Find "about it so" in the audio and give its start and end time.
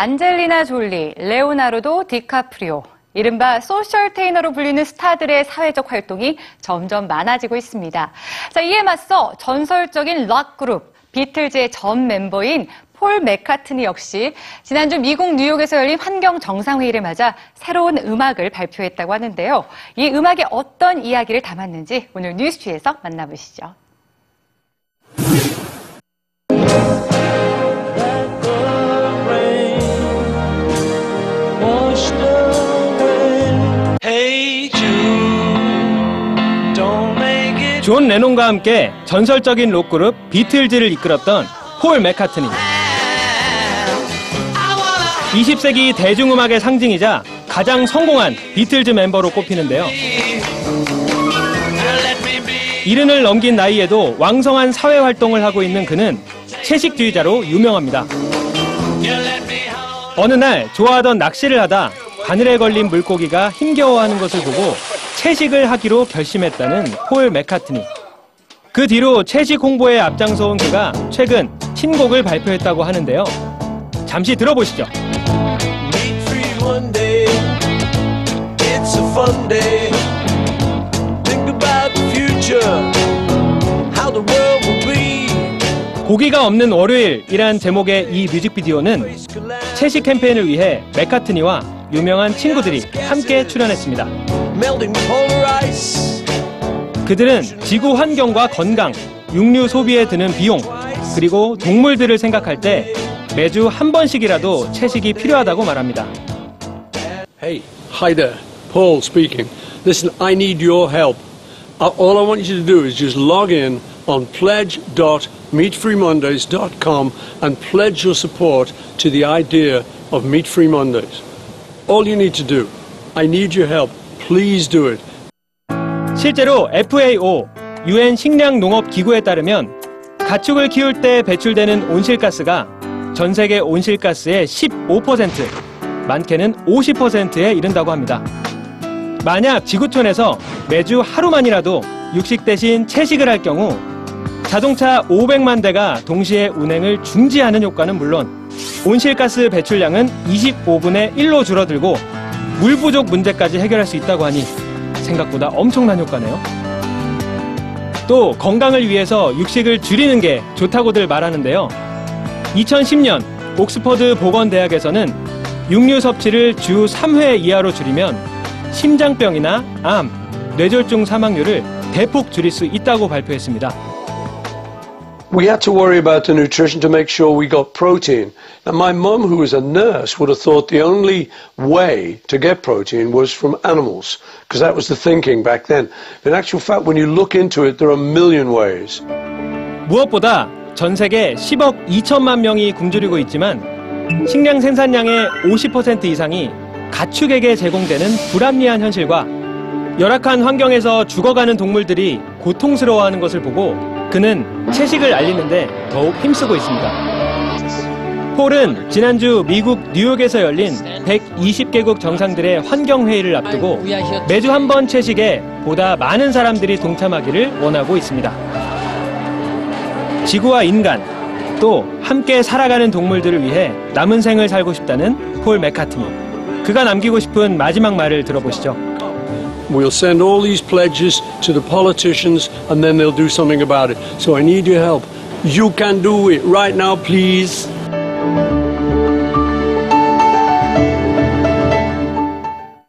233.62-234.36